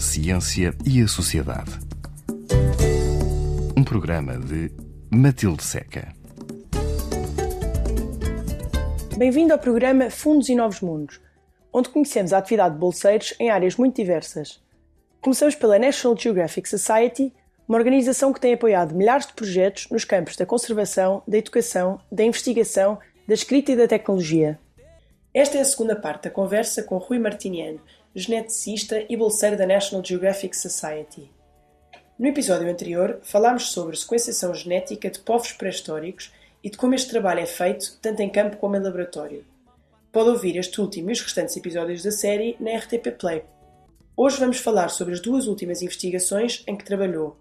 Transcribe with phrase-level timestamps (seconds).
[0.00, 1.78] ciência e a sociedade.
[3.76, 4.72] Um programa de
[5.10, 6.14] Matilde Seca.
[9.16, 11.20] Bem-vindo ao programa Fundos e Novos Mundos,
[11.70, 14.62] onde conhecemos a atividade de bolseiros em áreas muito diversas.
[15.20, 17.32] Começamos pela National Geographic Society,
[17.68, 22.24] uma organização que tem apoiado milhares de projetos nos campos da conservação, da educação, da
[22.24, 24.58] investigação, da escrita e da tecnologia.
[25.32, 27.80] Esta é a segunda parte da conversa com Rui Martiniano,
[28.14, 31.30] geneticista e bolseiro da National Geographic Society.
[32.18, 37.40] No episódio anterior, falámos sobre sequenciação genética de povos pré-históricos e de como este trabalho
[37.40, 39.44] é feito, tanto em campo como em laboratório.
[40.12, 43.44] Pode ouvir este último e os restantes episódios da série na RTP Play.
[44.16, 47.38] Hoje vamos falar sobre as duas últimas investigações em que trabalhou,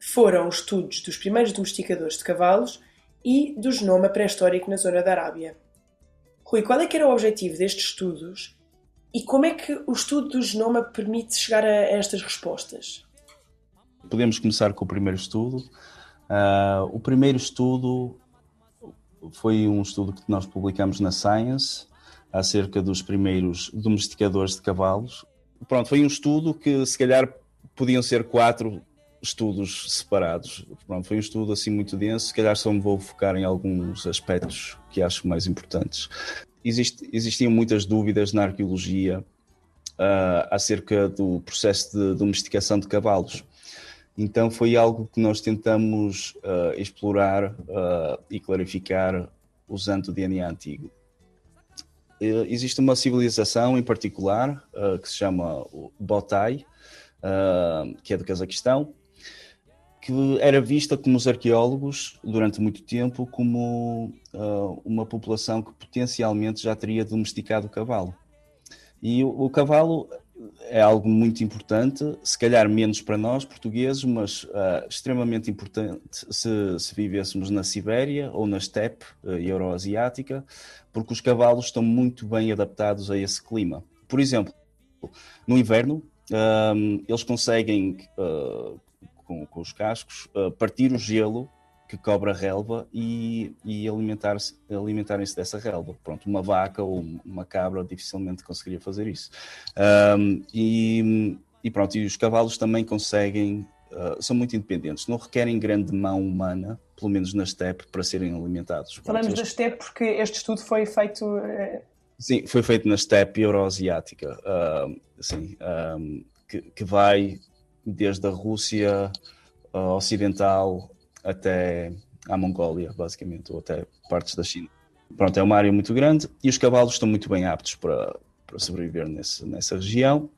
[0.00, 2.80] foram os estudos dos primeiros domesticadores de cavalos
[3.24, 5.56] e do genoma pré-histórico na zona da Arábia.
[6.44, 8.57] Rui, qual é que era o objetivo destes estudos
[9.12, 13.04] e como é que o estudo do genoma permite chegar a estas respostas?
[14.08, 15.58] Podemos começar com o primeiro estudo.
[16.28, 18.18] Uh, o primeiro estudo
[19.32, 21.86] foi um estudo que nós publicamos na Science
[22.32, 25.24] acerca dos primeiros domesticadores de cavalos.
[25.66, 27.32] Pronto, foi um estudo que se calhar
[27.74, 28.82] podiam ser quatro
[29.20, 30.64] estudos separados.
[30.86, 34.06] Pronto, foi um estudo assim muito denso, se calhar só me vou focar em alguns
[34.06, 36.08] aspectos que acho mais importantes.
[36.64, 39.24] Existe, existiam muitas dúvidas na arqueologia
[39.98, 43.44] uh, acerca do processo de domesticação de cavalos.
[44.16, 49.28] Então foi algo que nós tentamos uh, explorar uh, e clarificar
[49.68, 50.90] usando o DNA antigo.
[52.20, 54.66] existe uma civilização em particular
[55.02, 55.66] que se chama
[56.00, 56.64] Botai,
[58.02, 58.94] que é do Cazaquistão,
[60.08, 66.62] que era vista como os arqueólogos, durante muito tempo, como uh, uma população que potencialmente
[66.62, 68.14] já teria domesticado o cavalo.
[69.02, 70.08] E o, o, cavalo
[70.70, 76.78] é algo muito importante, se calhar menos para nós, portugueses, mas uh, extremamente importante se,
[76.78, 80.42] se, vivêssemos na Sibéria ou na steppe uh, euroasiática,
[80.90, 83.84] porque os cavalos estão muito bem adaptados a esse clima.
[84.08, 84.54] Por exemplo,
[85.46, 86.02] no inverno,
[87.06, 88.80] eles conseguem uh,
[89.28, 91.48] com, com os cascos, uh, partir o gelo
[91.86, 95.94] que cobre a relva e, e alimentar-se, alimentarem-se dessa relva.
[96.02, 99.30] Pronto, uma vaca ou uma cabra dificilmente conseguiria fazer isso.
[100.18, 105.58] Um, e, e, pronto, e os cavalos também conseguem, uh, são muito independentes, não requerem
[105.58, 108.94] grande mão humana, pelo menos na steppe, para serem alimentados.
[108.96, 111.24] Falamos da steppe porque este estudo foi feito...
[111.24, 111.80] Uh...
[112.18, 115.56] Sim, foi feito na steppe euroasiática, uh, assim,
[115.96, 117.38] um, que, que vai
[117.92, 119.10] desde a Rússia
[119.72, 120.90] uh, ocidental
[121.22, 121.92] até
[122.28, 124.68] à Mongólia, basicamente, ou até partes da China.
[125.16, 128.14] Pronto, é uma área muito grande e os cavalos estão muito bem aptos para,
[128.46, 130.28] para sobreviver nesse, nessa região.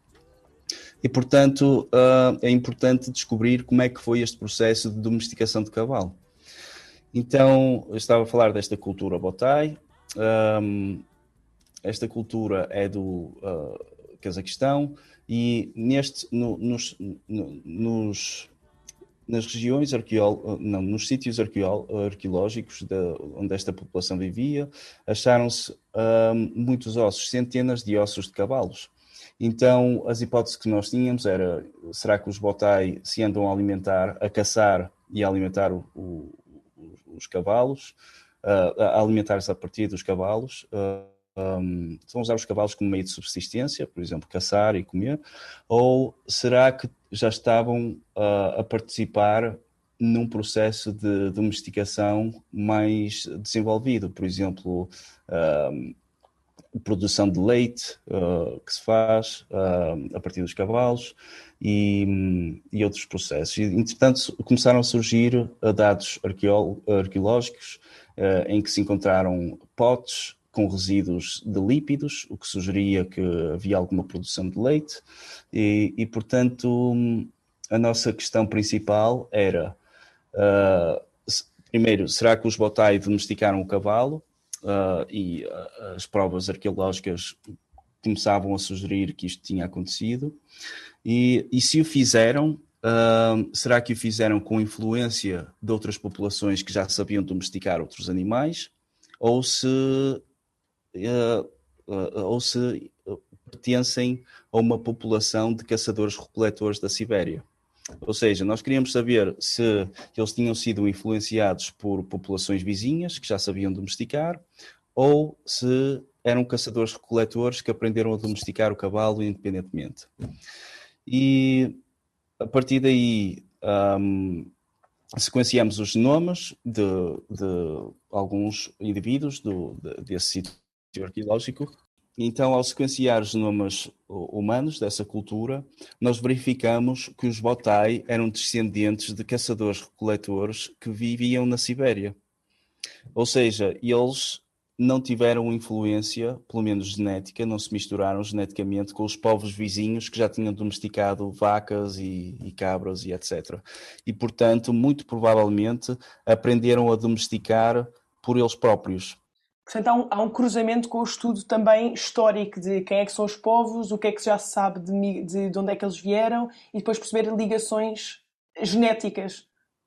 [1.02, 5.70] E, portanto, uh, é importante descobrir como é que foi este processo de domesticação de
[5.70, 6.14] cavalo.
[7.12, 9.76] Então, eu estava a falar desta cultura Botai.
[10.16, 11.02] Um,
[11.82, 13.00] esta cultura é do
[13.42, 13.78] uh,
[14.20, 14.94] Cazaquistão
[15.28, 16.96] e neste, no, nos,
[17.28, 18.50] no, nos,
[19.26, 22.96] nas regiões arqueol, não, nos sítios arqueológicos de,
[23.36, 24.68] onde esta população vivia,
[25.06, 28.90] acharam-se um, muitos ossos, centenas de ossos de cavalos.
[29.38, 34.18] Então, as hipóteses que nós tínhamos era, será que os botai se andam a alimentar,
[34.20, 36.34] a caçar e a alimentar o, o,
[37.16, 37.94] os cavalos,
[38.44, 43.04] uh, a alimentar-se a partir dos cavalos, uh, um, vão usar os cavalos como meio
[43.04, 45.20] de subsistência, por exemplo, caçar e comer,
[45.68, 49.56] ou será que já estavam uh, a participar
[50.00, 54.88] num processo de domesticação mais desenvolvido, por exemplo,
[55.28, 55.94] uh,
[56.82, 61.14] produção de leite uh, que se faz uh, a partir dos cavalos
[61.60, 63.58] e, e, outros processos.
[63.58, 67.78] E, entretanto, começaram a surgir dados arqueológicos
[68.48, 73.22] em que se encontraram potes com resíduos de lípidos, o que sugeria que
[73.54, 75.00] havia alguma produção de leite,
[75.50, 76.94] e, e portanto
[77.70, 79.74] a nossa questão principal era,
[80.34, 81.00] uh,
[81.70, 84.22] primeiro, será que os botai domesticaram o cavalo?
[84.62, 87.34] Uh, e uh, as provas arqueológicas
[88.04, 90.36] começavam a sugerir que isto tinha acontecido,
[91.02, 92.60] e, e se o fizeram,
[93.52, 98.70] será que o fizeram com influência de outras populações que já sabiam domesticar outros animais?
[99.18, 100.22] Ou se uh, uh,
[101.86, 102.90] ou se
[103.50, 104.22] pertencem
[104.52, 107.42] a uma população de caçadores-recoletores da Sibéria.
[108.00, 113.38] Ou seja, nós queríamos saber se eles tinham sido influenciados por populações vizinhas que já
[113.38, 114.40] sabiam domesticar
[114.94, 120.06] ou se eram caçadores-recoletores que aprenderam a domesticar o cavalo independentemente.
[121.06, 121.76] E
[122.38, 123.42] a partir daí
[123.98, 124.46] um,
[125.16, 126.82] sequenciamos os genomas de,
[127.28, 130.42] de alguns indivíduos do, de, desse
[130.98, 131.70] arqueológico.
[132.18, 135.64] Então, ao sequenciar os genomas humanos dessa cultura,
[136.00, 142.14] nós verificamos que os Botai eram descendentes de caçadores-recoletores que viviam na Sibéria.
[143.14, 144.40] Ou seja, eles
[144.78, 150.18] não tiveram influência, pelo menos genética, não se misturaram geneticamente com os povos vizinhos que
[150.18, 153.60] já tinham domesticado vacas e, e cabras e etc.
[154.06, 157.86] E, portanto, muito provavelmente aprenderam a domesticar
[158.22, 159.18] por eles próprios.
[159.70, 163.12] Portanto, há um, há um, cruzamento com o estudo também histórico de quem é que
[163.12, 165.76] são os povos, o que é que já se sabe de, de, de onde é
[165.76, 168.18] que eles vieram e depois perceber ligações
[168.60, 169.46] genéticas.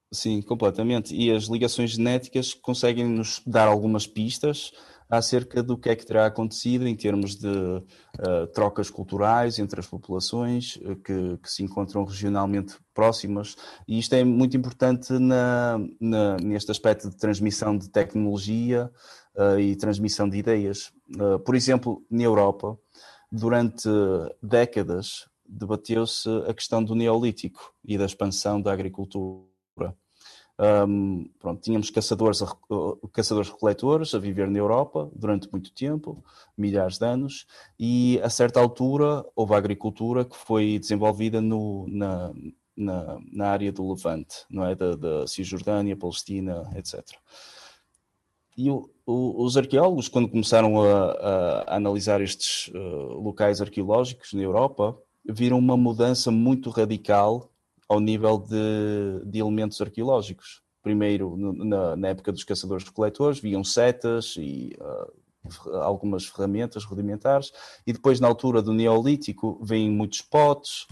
[0.10, 1.14] Sim, completamente.
[1.14, 4.72] E as ligações genéticas conseguem nos dar algumas pistas
[5.10, 9.86] acerca do que é que terá acontecido em termos de uh, trocas culturais entre as
[9.86, 13.56] populações uh, que, que, se encontram regionalmente próximas.
[13.88, 18.90] E isto é muito importante na, na neste aspecto de transmissão de tecnologia
[19.36, 20.92] uh, e transmissão de ideias.
[21.46, 22.78] por exemplo, na Europa,
[23.32, 23.90] durante
[24.42, 29.48] décadas, debateu-se a questão do Neolítico e da expansão da agricultura.
[30.60, 32.40] Um, pronto, tínhamos caçadores,
[33.12, 36.24] caçadores recoletores a viver na Europa durante muito tempo,
[36.56, 37.48] milhares de anos,
[37.80, 42.32] e a certa altura houve a agricultura que foi desenvolvida no, na,
[42.78, 44.76] na, na, área do Levante, não é?
[44.76, 47.04] Da, da Cisjordânia, Palestina, etc.
[48.56, 54.98] E o, os arqueólogos, quando começaram a, a analisar estes uh, locais arqueológicos na Europa,
[55.30, 57.50] viram uma mudança muito radical
[57.88, 60.62] ao nível de, de elementos arqueológicos.
[60.82, 65.12] Primeiro, na, na época dos caçadores-coletores, viam setas e uh,
[65.82, 67.52] algumas ferramentas rudimentares,
[67.86, 70.88] e depois, na altura do Neolítico, vêm muitos potes,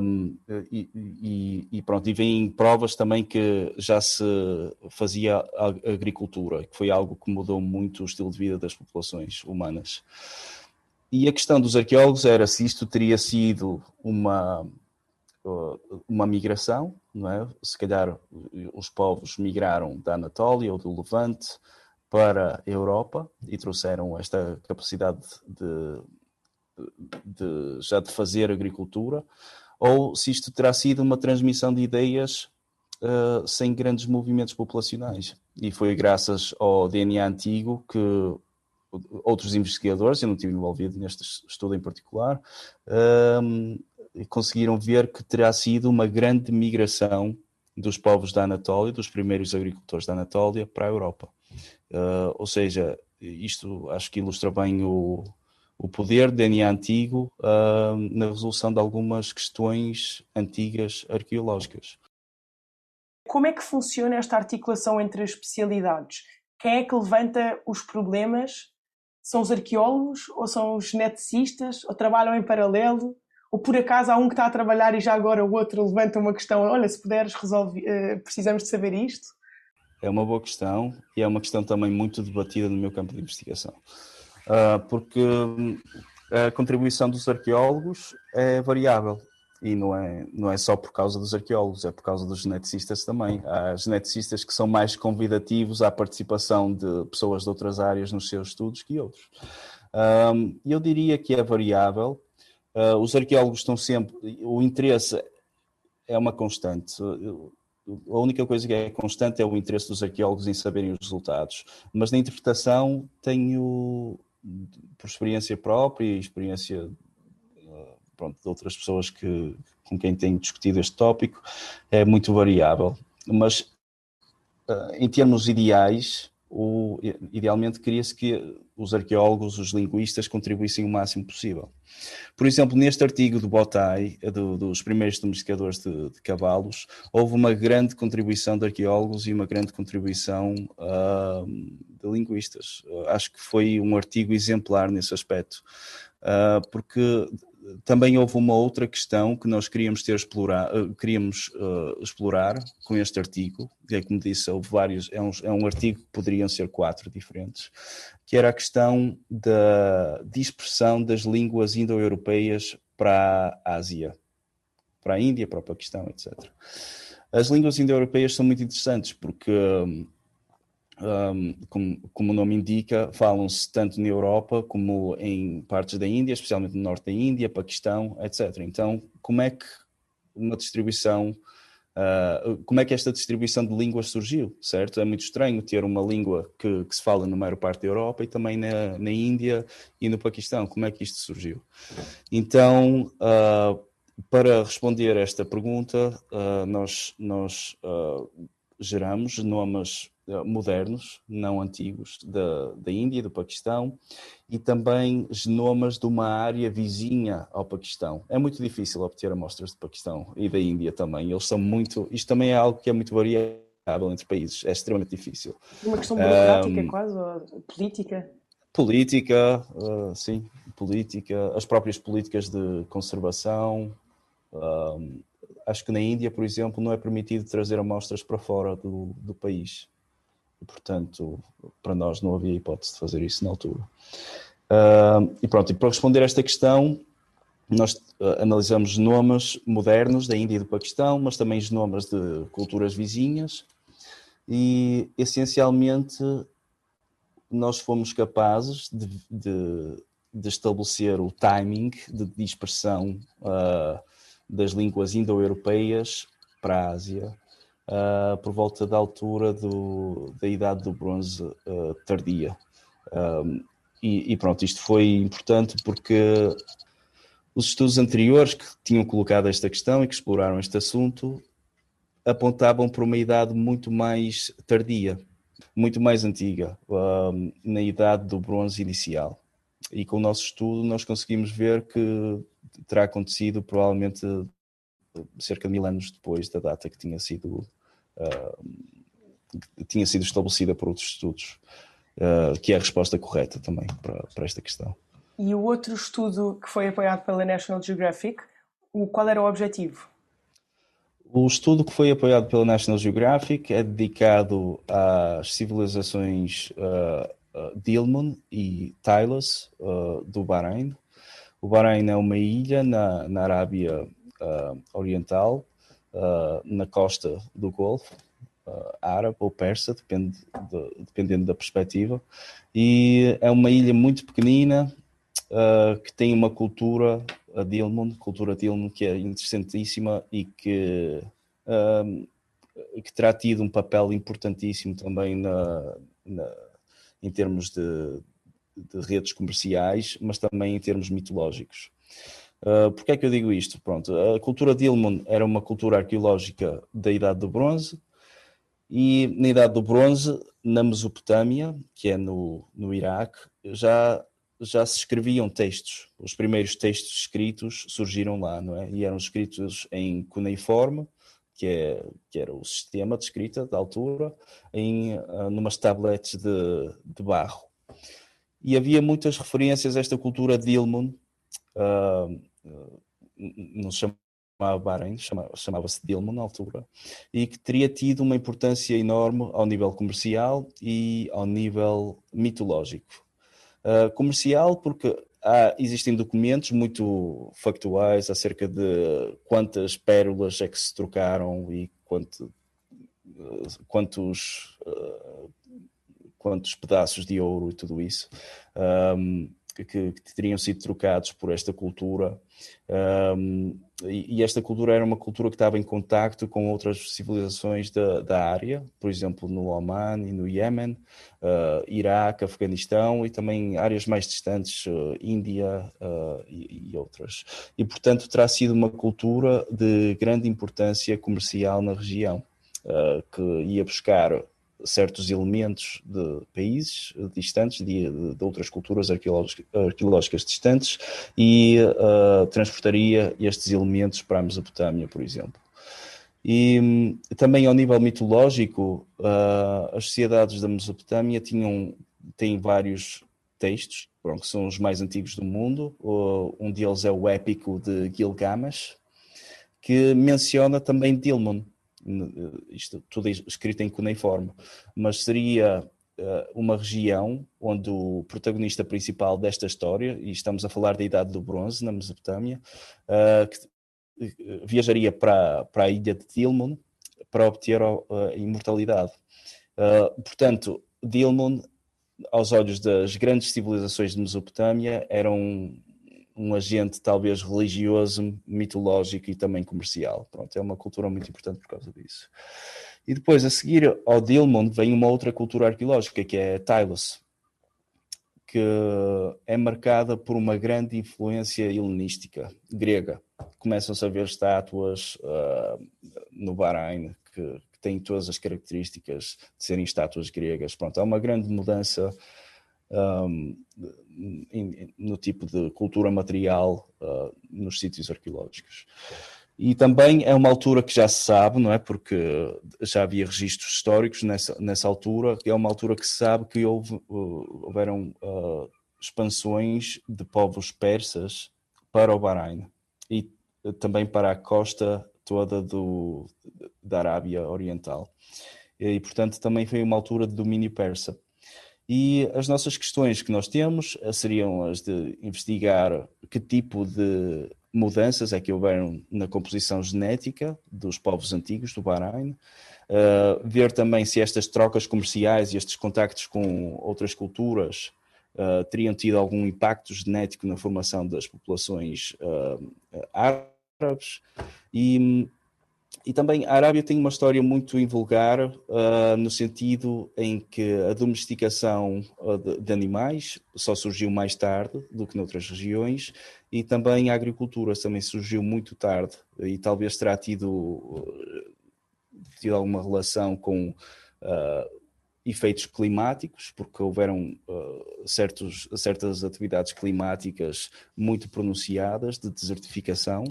[0.00, 0.36] um,
[0.70, 4.24] e, e, e, pronto, e vêm provas também que já se
[4.90, 5.44] fazia
[5.84, 10.02] agricultura, que foi algo que mudou muito o estilo de vida das populações humanas.
[11.10, 14.66] E a questão dos arqueólogos era se isto teria sido uma
[16.08, 17.46] uma migração, não é?
[17.62, 18.18] Se calhar
[18.74, 21.58] os povos migraram da Anatólia ou do Levante
[22.10, 26.00] para a Europa e trouxeram esta capacidade de,
[27.24, 29.24] de, já de fazer agricultura,
[29.78, 32.48] ou se isto terá sido uma transmissão de ideias
[33.02, 35.36] uh, sem grandes movimentos populacionais.
[35.60, 37.98] E foi graças ao DNA antigo que
[39.24, 42.40] outros investigadores, eu não estive envolvido neste estudo em particular,
[42.86, 47.36] uh, conseguiram ver que terá sido uma grande migração
[47.76, 51.28] dos povos da Anatólia, dos primeiros agricultores da Anatólia, para a Europa.
[51.90, 55.24] Uh, ou seja, isto acho que ilustra bem o,
[55.78, 61.98] o poder do DNA antigo uh, na resolução de algumas questões antigas arqueológicas.
[63.26, 66.22] Como é que funciona esta articulação entre as especialidades?
[66.58, 68.72] Quem é que levanta os problemas?
[69.22, 71.84] São os arqueólogos ou são os geneticistas?
[71.84, 73.16] Ou trabalham em paralelo?
[73.50, 76.18] ou por acaso há um que está a trabalhar e já agora o outro levanta
[76.18, 79.28] uma questão, olha, se puderes resolver, uh, precisamos de saber isto?
[80.06, 83.20] É uma boa questão e é uma questão também muito debatida no meu campo de
[83.20, 83.74] investigação.
[84.46, 85.78] Uh, porque hum,
[86.30, 89.18] a contribuição dos arqueólogos é variável
[89.60, 93.04] e não é, não é só por causa dos arqueólogos, é por causa dos geneticistas
[93.04, 93.42] também.
[93.44, 98.48] Há geneticistas que são mais convidativos à participação de pessoas de outras áreas nos seus
[98.48, 99.28] estudos que outros.
[100.34, 102.20] Um, eu diria que é variável,
[102.76, 104.14] Uh, os arqueólogos estão sempre.
[104.42, 105.18] O interesse
[106.06, 107.02] é uma constante.
[107.88, 111.64] A única coisa que é constante é o interesse dos arqueólogos em saberem os resultados.
[111.92, 114.18] Mas na interpretação tenho,
[114.98, 116.90] por experiência própria e experiência
[118.16, 121.40] pronto, de outras pessoas que, com quem tenho discutido este tópico,
[121.90, 122.96] é muito variável.
[123.26, 123.70] Mas
[124.68, 126.98] ah, em termos ideais, o,
[127.32, 131.72] idealmente queria-se que os arqueólogos, os linguistas contribuíssem o máximo possível.
[132.36, 137.52] Por exemplo, neste artigo do Botai, do, dos primeiros domesticadores de, de, cavalos, houve uma
[137.54, 142.82] grande contribuição de arqueólogos e uma grande contribuição uh, de linguistas.
[143.08, 145.62] Acho que foi um artigo exemplar nesse aspecto,
[146.22, 147.26] uh, porque
[147.84, 152.96] também houve uma outra questão que nós queríamos ter explorar, uh, queríamos uh, explorar com
[152.96, 156.48] este artigo, que é como disse, houve vários, é um, é um artigo que poderiam
[156.48, 157.70] ser quatro diferentes,
[158.24, 164.14] que era a questão da dispersão das línguas indo-europeias para a Ásia,
[165.02, 166.32] para a Índia, para o Paquistão, etc.
[167.32, 170.06] As línguas indo-europeias são muito interessantes porque um,
[171.68, 176.74] como, como, o nome indica, falam-se tanto na Europa como em partes da Índia, especialmente
[176.74, 178.58] no norte da Índia, Paquistão, etc.
[178.60, 179.66] Então, como é que
[180.34, 181.36] uma distribuição,
[181.96, 185.00] uh, como é que esta distribuição de línguas surgiu, certo?
[185.00, 188.24] É muito estranho ter uma língua que, que se fala na maior parte da Europa
[188.24, 189.66] e também na, na, Índia
[190.00, 190.66] e no Paquistão.
[190.66, 191.62] Como é que isto surgiu?
[192.30, 193.84] Então, uh,
[194.30, 197.76] para responder a esta pergunta, uh, nós, nós
[198.78, 199.42] geramos eh,
[200.44, 203.96] modernos, não antigos, da, da Índia, do Paquistão,
[204.48, 208.24] e também genomas de uma área vizinha ao Paquistão.
[208.28, 211.30] É muito difícil obter amostras do Paquistão e da Índia também.
[211.30, 212.08] Eles são muito.
[212.10, 215.54] Isto também é algo que é muito variável entre países, é extremamente difícil.
[215.84, 218.30] Uma questão burocrática, um, quase, ou política?
[218.72, 223.92] Política, uh, sim, política, as próprias políticas de conservação.
[224.52, 225.20] Um,
[225.66, 229.32] acho que na Índia, por exemplo, não é permitido trazer amostras para fora do, do
[229.32, 229.88] país
[230.64, 231.38] portanto,
[231.82, 233.82] para nós não havia hipótese de fazer isso na altura.
[234.70, 237.00] Uh, e pronto, e para responder a esta questão,
[237.68, 242.94] nós uh, analisamos genomas modernos da Índia e do Paquistão, mas também genomas de culturas
[242.94, 243.64] vizinhas,
[244.48, 246.22] e essencialmente
[247.50, 254.00] nós fomos capazes de, de, de estabelecer o timing de dispersão uh,
[254.48, 256.26] das línguas indo-europeias
[256.60, 257.36] para a Ásia
[257.88, 262.56] uh, por volta da altura do, da idade do bronze uh, tardia.
[263.12, 263.64] Um,
[264.02, 266.48] e, e, pronto, isto foi importante porque
[267.54, 271.42] os estudos anteriores que tinham colocado esta questão e que exploraram este assunto
[272.24, 275.18] apontavam para uma idade muito mais tardia,
[275.74, 279.40] muito mais antiga, um, na idade do bronze inicial.
[279.92, 282.44] E com o nosso estudo nós conseguimos ver que
[282.86, 284.26] terá acontecido provavelmente
[285.38, 287.66] cerca de mil anos depois da data que tinha sido
[288.16, 291.58] uh, tinha sido estabelecida por outros estudos,
[292.18, 294.94] uh, que é a resposta correta também para, para esta questão.
[295.38, 298.42] E o outro estudo que foi apoiado pela National Geographic,
[298.92, 300.08] o, qual era o objetivo?
[301.30, 308.36] O estudo que foi apoiado pela National Geographic é dedicado às civilizações uh, uh, Dilmun
[308.50, 310.94] e Tylos uh, do Bahrein.
[311.60, 314.04] O Bahrein é uma ilha na, na Arábia
[314.40, 315.66] uh, Oriental
[316.12, 318.14] uh, na costa do Golfo,
[318.66, 322.20] uh, árabe ou persa, depende de, dependendo da perspectiva,
[322.74, 324.94] e é uma ilha muito pequenina
[325.50, 331.22] uh, que tem uma cultura, a Dilmun, cultura Dilmun, que é interessantíssima e que,
[333.02, 336.46] que terá tido um papel importantíssimo também na, na
[337.22, 338.20] em termos de,
[338.76, 341.90] de redes comerciais, mas também em termos mitológicos.
[342.62, 343.80] Uh, Porquê é que eu digo isto?
[343.80, 348.00] Pronto, a cultura de Ilmun era uma cultura arqueológica da Idade do Bronze
[348.88, 354.24] e na Idade do Bronze, na Mesopotâmia, que é no, no Iraque, já,
[354.60, 356.08] já se escreviam textos.
[356.18, 358.90] Os primeiros textos escritos surgiram lá, não é?
[358.90, 361.06] E eram escritos em cuneiforme,
[361.54, 364.32] que, é, que era o sistema de escrita da altura,
[364.72, 367.64] em uh, numas tablets de, de barro.
[368.62, 371.12] E havia muitas referências a esta cultura de Ilmun,
[371.76, 372.40] uh,
[373.36, 376.86] não se chamava Bahrein, chamava-se Dilma na altura,
[377.32, 383.24] e que teria tido uma importância enorme ao nível comercial e ao nível mitológico.
[383.84, 390.94] Uh, comercial, porque há, existem documentos muito factuais acerca de quantas pérolas é que se
[390.94, 392.52] trocaram e quanto,
[393.86, 395.52] quantos, uh,
[396.38, 398.28] quantos pedaços de ouro e tudo isso.
[399.16, 399.50] Um,
[399.84, 402.40] que, que, teriam sido trocados por esta cultura.
[403.36, 407.90] Um, e, e, esta cultura era uma cultura que estava em contacto com outras civilizações
[407.90, 410.92] da, da área, por exemplo, no Oman e no Iémen,
[411.42, 417.44] uh, Iraque, Afeganistão e também áreas mais distantes, uh, Índia uh, e, e, outras.
[417.76, 422.42] E, portanto, terá sido uma cultura de grande importância comercial na região,
[423.32, 424.30] que ia buscar
[424.84, 430.98] certos elementos de países distantes, de, de outras culturas arqueológicas, distantes,
[431.36, 435.60] e uh, transportaria estes elementos para a Mesopotâmia, por exemplo.
[436.44, 441.94] E um, também ao nível mitológico, uh, as sociedades da Mesopotâmia tinham
[442.36, 443.22] têm vários
[443.58, 445.94] textos, que são os mais antigos do mundo.
[446.00, 448.96] Uh, um deles é o épico de Gilgamesh,
[449.80, 451.64] que menciona também Dilmun,
[452.70, 454.52] isto tudo escrito em cuneiforme,
[454.94, 455.80] mas seria
[456.18, 461.32] uh, uma região onde o protagonista principal desta história, e estamos a falar da Idade
[461.32, 462.60] do Bronze, na Mesopotâmia,
[463.08, 464.26] uh,
[464.66, 466.78] viajaria para, para a ilha de Tilmun
[467.30, 469.12] para obter a imortalidade.
[470.24, 471.60] portanto, Dilmun,
[472.32, 475.78] aos olhos das grandes civilizações de Mesopotâmia, era um,
[476.36, 480.28] um agente talvez religioso, mitológico e também comercial.
[480.30, 482.28] Pronto, é uma cultura muito importante por causa disso.
[483.06, 487.22] E depois, a seguir ao Dilmun, vem uma outra cultura arqueológica, que é Tylos,
[488.46, 488.60] que
[489.46, 493.20] é marcada por uma grande influência helenística, grega.
[493.58, 495.84] Começam-se a ver estátuas uh,
[496.30, 500.74] no Bahrein, que, que, têm todas as características de serem estátuas gregas.
[500.74, 502.10] Pronto, há uma grande mudança
[502.90, 503.56] um,
[504.98, 508.86] no tipo de cultura material uh, nos sítios arqueológicos.
[509.58, 511.78] E também é uma altura que já se sabe, não é?
[511.78, 516.64] Porque já havia registros históricos nessa, nessa altura, é uma altura que se sabe que
[516.64, 521.50] houve, uh, houveram uh, expansões de povos persas
[521.90, 522.66] para o Bahrein
[523.10, 523.30] e
[523.80, 526.26] também para a costa toda do,
[526.82, 528.12] da Arábia Oriental.
[528.78, 531.18] E, portanto, também foi uma altura de domínio persa.
[531.88, 537.48] E as nossas questões que nós temos eh, seriam as de investigar que tipo de
[537.72, 544.04] mudanças é que houveram na composição genética dos povos antigos do Bahrein, uh, ver também
[544.04, 547.92] se estas trocas comerciais e estes contactos com outras culturas
[548.34, 552.72] uh, teriam tido algum impacto genético na formação das populações uh,
[553.12, 554.22] árabes.
[554.72, 555.28] E
[556.06, 560.94] e também a Arábia tem uma história muito invulgar uh, no sentido em que a
[560.94, 566.12] domesticação uh, de, de, animais só surgiu mais tarde do que noutras regiões
[566.52, 571.04] e também a agricultura também surgiu muito tarde e talvez terá tido,
[572.40, 574.80] tido alguma relação com uh,
[575.24, 577.36] efeitos climáticos, porque houveram
[578.04, 583.24] certos, certas atividades climáticas muito pronunciadas de desertificação.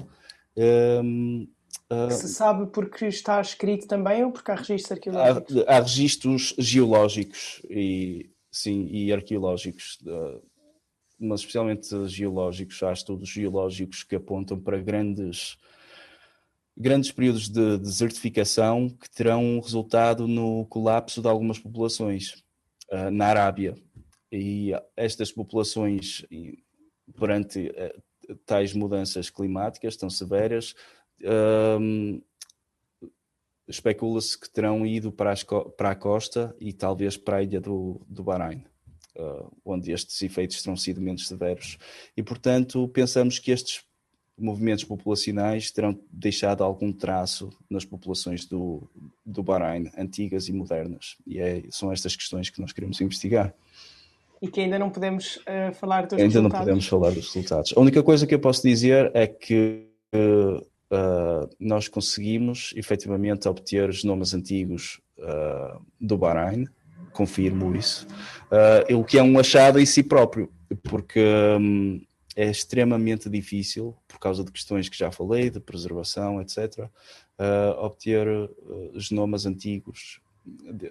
[2.12, 5.58] Se sabe porque está escrito também ou porque há registros arqueológicos?
[5.58, 10.00] Há, há registros geológicos e, sim, e arqueológicos,
[11.20, 12.82] mas especialmente geológicos.
[12.82, 15.58] Há estudos geológicos que apontam para grandes,
[16.76, 22.44] grandes períodos de desertificação que terão resultado no colapso de algumas populações
[22.92, 23.78] uh, na Arábia.
[24.32, 26.26] E estas populações,
[27.18, 27.72] perante
[28.46, 30.74] tais mudanças climáticas tão severas,
[33.68, 38.02] especula-se que terão ido para, as, para, a costa e talvez para a ilha do,
[38.08, 38.64] do Bahrein,
[39.18, 41.78] uh, onde estes efeitos terão sido menos severos.
[42.16, 43.84] E, portanto, pensamos que estes
[44.38, 48.90] movimentos populacionais terão deixado algum traço nas populações do,
[49.26, 51.16] do Bahrein, antigas e modernas.
[51.26, 53.54] E é, são estas questões que nós queremos investigar.
[54.42, 56.36] E que ainda não podemos uh, falar dos ainda resultados.
[56.36, 57.74] Ainda não podemos falar dos resultados.
[57.76, 63.90] A única coisa que eu posso dizer é que uh, uh, nós conseguimos efetivamente obter
[63.90, 66.66] os nomes antigos uh, do Bahrein,
[67.12, 68.08] confirmo isso,
[68.52, 70.52] uh, o que é um achado em si próprio,
[70.84, 71.24] porque
[71.60, 72.02] um,
[72.36, 76.90] é extremamente difícil, por causa de questões que já falei, de preservação, etc.,
[77.78, 78.28] obter
[78.94, 80.22] os nomes antigos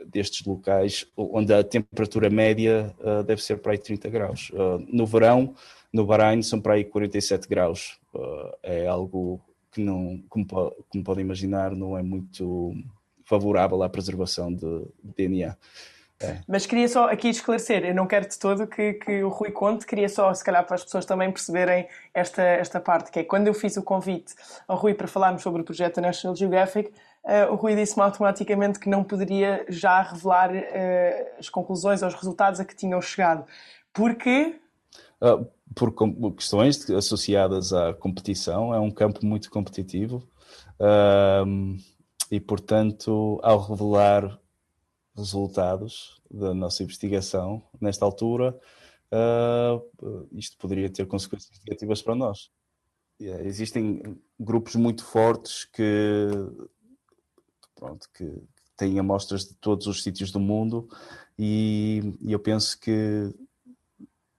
[0.07, 4.51] destes locais, onde a temperatura média uh, deve ser para aí 30 graus.
[4.51, 5.55] Uh, no verão,
[5.93, 7.99] no Bahrein, são para aí 47 graus.
[8.13, 9.41] Uh, é algo
[9.75, 12.73] que não, como, como podem imaginar, não é muito
[13.25, 15.57] favorável à preservação de, DNA.
[16.21, 16.39] É.
[16.47, 19.85] Mas queria só aqui esclarecer, eu não quero de todo que, que o Rui conte,
[19.85, 23.49] queria só, se calhar, para as pessoas também perceberem esta, esta parte, que é quando
[23.49, 24.33] eu fiz o convite
[24.69, 26.93] ao Rui para falarmos sobre o projeto National Geographic,
[27.25, 32.15] uh, o Rui disse-me automaticamente que não poderia já revelar uh, as conclusões ou os
[32.15, 33.45] resultados a que tinham chegado.
[33.93, 34.61] Porquê?
[35.21, 35.93] Uh, por
[36.35, 40.27] questões associadas à competição, é um campo muito competitivo
[41.47, 41.77] um,
[42.31, 44.41] e, portanto, ao revelar
[45.17, 48.59] resultados da nossa investigação nesta altura,
[49.13, 52.51] uh, isto poderia ter consequências negativas para nós.
[53.21, 56.29] Yeah, existem grupos muito fortes que,
[57.77, 58.43] pronto, que
[58.77, 60.89] têm amostras de todos os sítios do mundo
[61.39, 63.33] e, e eu penso que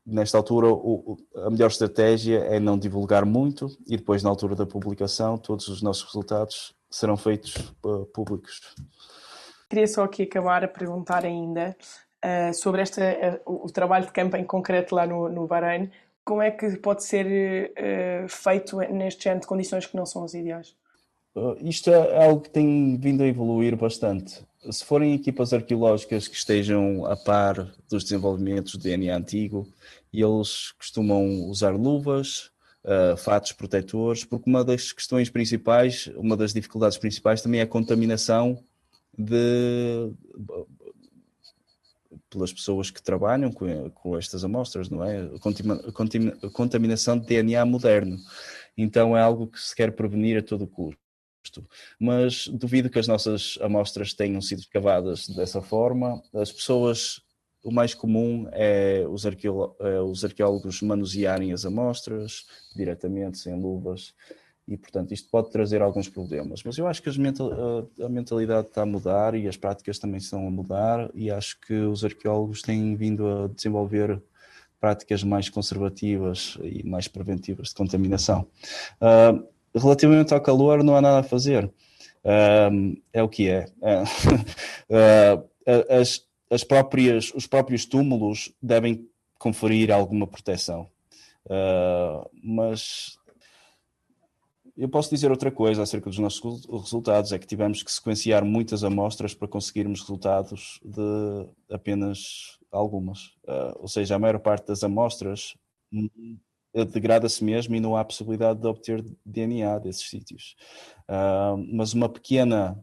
[0.06, 4.66] nesta altura o, a melhor estratégia é não divulgar muito e depois na altura da
[4.66, 8.62] publicação todos os nossos resultados serão feitos uh, públicos.
[9.70, 11.76] Queria só aqui acabar a perguntar ainda
[12.24, 13.02] uh, sobre esta,
[13.46, 15.90] uh, o trabalho de campo em concreto lá no, no Bahrein.
[16.24, 17.72] Como é que pode ser
[18.28, 20.76] feito neste género de condições que não são as ideais?
[21.62, 27.06] isto é algo que tem vindo a evoluir bastante se forem equipas arqueológicas que estejam
[27.06, 29.68] a par dos desenvolvimentos do DNA antigo,
[30.14, 32.52] eles costumam usar luvas,
[32.84, 37.68] uh, fatos protetores, porque uma das questões principais, uma das dificuldades principais também é a
[37.68, 38.64] contaminação
[39.18, 40.12] de
[42.30, 45.22] pelas pessoas que trabalham com, com estas amostras, não é?
[45.22, 48.18] A contaminação de DNA moderno.
[48.78, 51.05] Então é algo que se quer prevenir a todo custo.
[52.00, 56.22] Mas duvido que as nossas amostras tenham sido escavadas dessa forma.
[56.34, 57.22] As pessoas,
[57.64, 64.14] o mais comum é os, é os arqueólogos manusearem as amostras diretamente, sem luvas
[64.68, 66.64] e, portanto, isto pode trazer alguns problemas.
[66.64, 70.48] Mas eu acho que mental, a mentalidade está a mudar e as práticas também estão
[70.48, 74.22] a mudar, e acho que os arqueólogos têm vindo a desenvolver
[74.80, 78.48] práticas mais conservativas e mais preventivas de contaminação.
[79.00, 81.66] Uh, relativamente ao calor, não há nada a fazer.
[82.24, 83.66] Uh, é o que é.
[84.88, 85.50] Uh,
[85.90, 89.10] as, as próprias, os próprios túmulos devem
[89.40, 90.88] conferir alguma proteção.
[92.44, 93.18] mas
[94.78, 98.84] eu posso dizer outra coisa acerca dos nossos resultados, é que tivemos que sequenciar muitas
[98.84, 103.28] amostras para conseguirmos resultados de apenas algumas.
[103.48, 105.56] Uh, ou seja, a maior parte das amostras
[106.84, 110.56] degrada-se mesmo e não há possibilidade de obter DNA desses sítios.
[111.08, 112.78] Uh, mas uma pequena,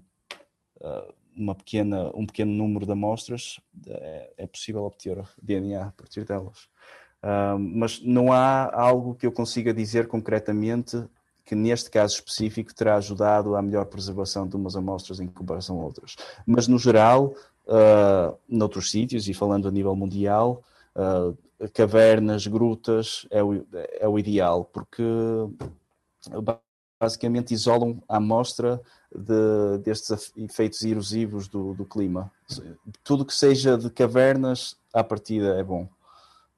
[0.80, 6.24] uh, uma pequena, um pequeno número de amostras é, é possível obter DNA a partir
[6.24, 6.68] delas.
[7.58, 11.04] mas não há algo que eu consiga dizer concretamente
[11.44, 15.84] que neste caso específico terá ajudado à melhor preservação de umas amostras em comparação a
[15.84, 16.16] outras.
[16.46, 17.34] Mas no geral,
[17.66, 20.62] uh, noutros sítios e falando a nível mundial,
[20.96, 21.36] uh,
[21.72, 23.64] cavernas, grutas é o,
[24.00, 25.02] é o ideal, porque
[27.00, 28.80] basicamente isolam a amostra
[29.14, 32.30] de, destes efeitos erosivos do, do clima.
[33.02, 35.88] Tudo que seja de cavernas, à partida é bom.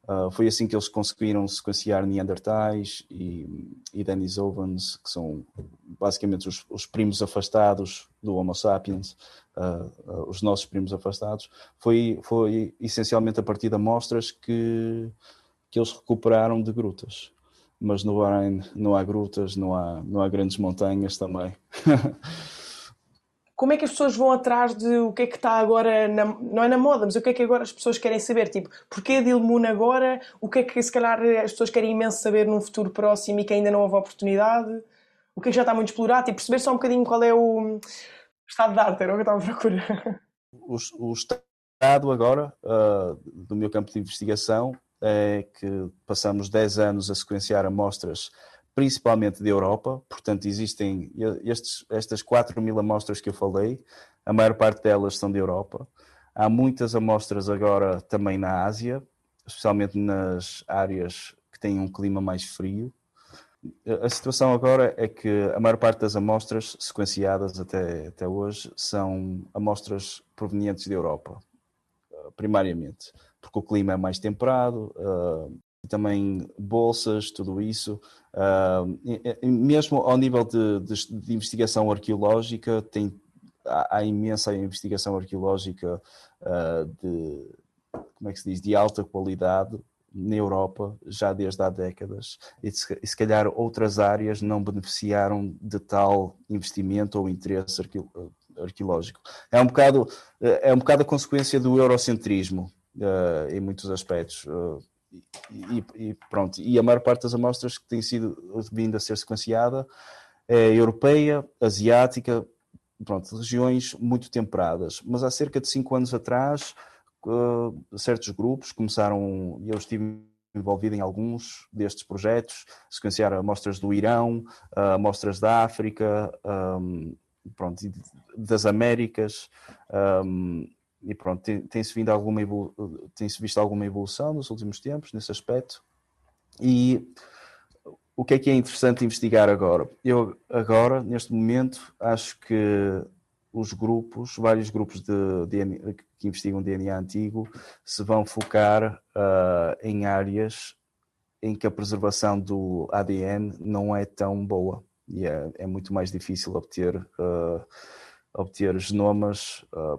[0.06, 5.44] Uh, foi assim que eles conseguiram sequenciar Neandertais e, e Denisovans, que são
[5.98, 9.16] basicamente os, os, primos afastados do Homo sapiens,
[9.56, 11.48] uh, uh, os nossos primos afastados.
[11.78, 15.10] Foi, foi essencialmente a partir de amostras que,
[15.70, 17.32] que eles recuperaram de grutas.
[17.80, 21.56] Mas no Bahrein não há grutas, não há, não há grandes montanhas também.
[23.64, 26.26] como é que as pessoas vão atrás de o que é que está agora, na,
[26.26, 28.50] não é na moda, mas o que é que agora as pessoas querem saber?
[28.50, 30.20] Tipo, porquê de Ilmun agora?
[30.38, 33.44] O que é que se calhar as pessoas querem imenso saber num futuro próximo e
[33.44, 34.70] que ainda não houve oportunidade?
[35.34, 36.28] O que é que já está muito explorado?
[36.28, 37.80] E perceber só um bocadinho qual é o
[38.46, 40.20] estado de arte, era o que eu estava a procurar.
[40.52, 47.10] O, o estado agora uh, do meu campo de investigação é que passamos 10 anos
[47.10, 48.30] a sequenciar amostras
[48.74, 51.12] principalmente da Europa, portanto existem
[51.44, 53.80] estes, estas 4 mil amostras que eu falei,
[54.26, 55.86] a maior parte delas são da Europa.
[56.34, 59.02] Há muitas amostras agora também na Ásia,
[59.46, 62.92] especialmente nas áreas que têm um clima mais frio.
[64.02, 69.46] A situação agora é que a maior parte das amostras sequenciadas até, até hoje são
[69.54, 71.38] amostras provenientes da Europa,
[72.36, 78.00] primariamente, porque o clima é mais temperado, uh, também bolsas, tudo isso.
[78.32, 78.98] Uh,
[79.46, 83.14] mesmo ao nível de, de, de investigação arqueológica, tem,
[83.66, 86.00] há, há imensa investigação arqueológica
[86.40, 87.48] uh, de,
[88.14, 89.78] como é que se diz, de alta qualidade
[90.14, 95.80] na Europa já desde há décadas e se, se calhar outras áreas não beneficiaram de
[95.80, 97.82] tal investimento ou interesse
[98.56, 99.20] arqueológico.
[99.50, 100.08] É um bocado,
[100.40, 104.44] é um bocado a consequência do eurocentrismo uh, em muitos aspectos.
[104.44, 104.78] Uh,
[105.50, 108.36] e, e, pronto, e a maior parte das amostras que tem sido
[108.72, 109.86] vindo a ser sequenciada
[110.48, 112.46] é europeia, asiática,
[113.04, 115.00] pronto, regiões muito temperadas.
[115.04, 116.74] Mas há cerca de cinco anos atrás,
[117.26, 120.22] uh, certos grupos começaram, eu estive
[120.54, 124.44] envolvido em alguns destes projetos, sequenciar amostras do Irão,
[124.76, 127.16] uh, amostras da África, um,
[127.56, 127.82] pronto,
[128.36, 129.48] das Américas,
[130.24, 130.66] um,
[131.04, 132.40] e pronto, tem-se vindo alguma
[133.14, 135.82] tem-se visto alguma evolução nos últimos tempos nesse aspecto.
[136.60, 137.06] E
[138.16, 139.88] o que é que é interessante investigar agora?
[140.04, 143.04] Eu agora, neste momento, acho que
[143.52, 147.48] os grupos, vários grupos de DNA, que investigam DNA antigo,
[147.84, 150.74] se vão focar uh, em áreas
[151.42, 156.10] em que a preservação do ADN não é tão boa e é, é muito mais
[156.10, 157.64] difícil obter uh,
[158.34, 159.98] obter genomas uh,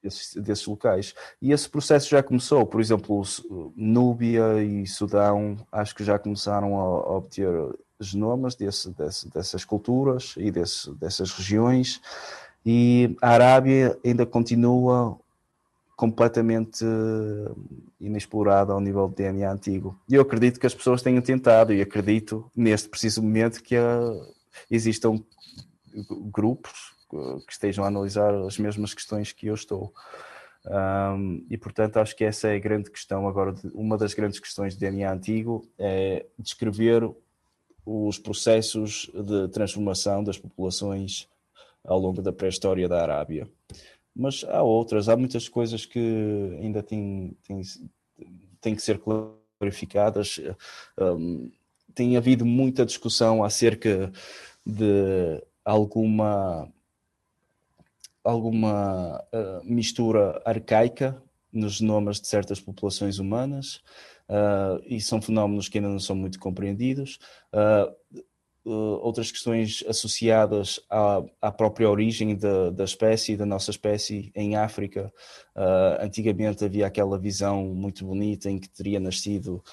[0.00, 1.14] desses, desses, locais.
[1.40, 3.22] E esse processo já começou, por exemplo,
[3.74, 7.50] Núbia e Sudão, acho que já começaram a, a obter
[7.98, 12.00] genomas desse, desse, dessas culturas e desse, dessas regiões,
[12.64, 15.18] e a Arábia ainda continua
[15.96, 16.84] completamente
[18.00, 19.96] inexplorada ao nível de DNA antigo.
[20.08, 24.34] E eu acredito que as pessoas tenham tentado, e acredito neste preciso momento que uh,
[24.70, 25.22] existam
[26.32, 26.92] grupos
[27.46, 29.92] que estejam a analisar as mesmas questões que eu estou.
[30.64, 34.76] Um, e portanto acho que essa é a grande questão agora, uma das grandes questões
[34.76, 37.10] do DNA antigo é descrever
[37.84, 41.28] os processos de transformação das populações
[41.84, 43.50] ao longo da pré-história da Arábia.
[44.14, 47.62] Mas há outras, há muitas coisas que ainda têm, têm,
[48.60, 49.00] têm que ser
[49.58, 50.40] clarificadas.
[50.96, 51.50] Um,
[51.94, 54.12] tem havido muita discussão acerca
[54.64, 56.70] de alguma
[58.24, 63.82] alguma uh, mistura arcaica nos genomas de certas populações humanas
[64.28, 67.18] uh, e são fenómenos que ainda não são muito compreendidos.
[67.52, 67.94] Uh,
[68.64, 75.12] outras questões associadas à, à própria origem da, da, espécie, da nossa espécie em África.
[75.98, 79.64] antigamente havia aquela visão muito bonita em que teria nascido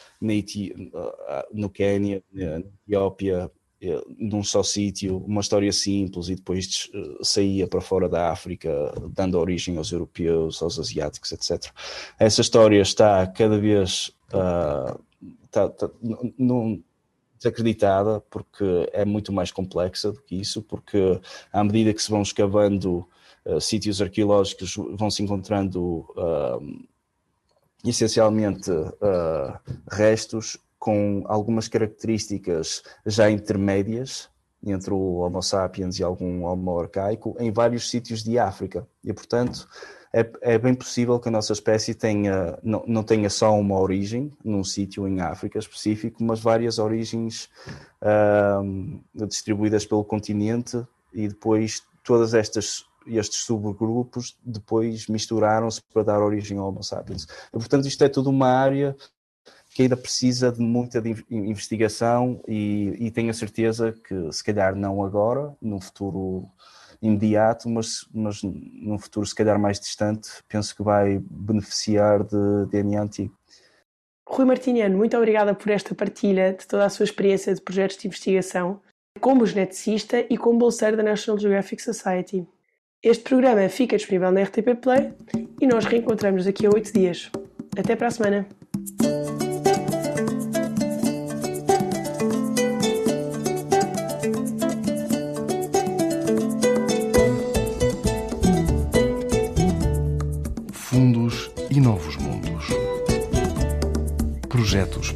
[1.54, 3.52] no Quênia, na Etiópia,
[4.18, 8.70] num só sítio, uma história simples e depois eh, saía para fora da África,
[9.14, 11.72] dando origem aos europeus, aos asiáticos, etc.
[12.18, 15.02] Essa história está cada vez uh,
[15.46, 15.90] está, está,
[16.38, 16.84] não,
[17.38, 21.22] desacreditada porque é muito mais complexa do que isso, porque
[21.54, 23.08] à medida que se vão escavando
[23.46, 26.86] uh, sítios arqueológicos, vão se encontrando uh,
[27.86, 28.70] essencialmente
[29.90, 34.30] restos com algumas características já intermédias
[34.66, 38.88] entre o Homo sapiens e algum Homo arcaico em vários sítios de África.
[39.04, 39.68] E, portanto,
[40.14, 44.32] é, é bem possível que a nossa espécie tenha, não, não tenha só uma origem
[44.44, 47.50] num sítio em África específico, mas várias origens
[48.02, 50.82] uh, distribuídas pelo continente
[51.14, 57.24] e depois todas estas estes subgrupos depois misturaram-se para dar origem ao Homo sapiens.
[57.48, 58.96] E, portanto, isto é tudo uma área
[59.70, 65.04] que ainda precisa de muita investigação e, e tenho a certeza que, se calhar não
[65.04, 66.50] agora, no futuro
[67.02, 73.02] imediato, mas, mas num futuro se calhar mais distante, penso que vai beneficiar de DNA
[73.02, 73.38] antigo.
[74.28, 78.08] Rui Martiniano, muito obrigada por esta partilha de toda a sua experiência de projetos de
[78.08, 78.82] investigação
[79.20, 82.46] como geneticista e como bolseiro da National Geographic Society.
[83.02, 85.14] Este programa fica disponível na RTP Play
[85.60, 87.32] e nós reencontramos daqui a oito dias.
[87.78, 88.59] Até para a semana!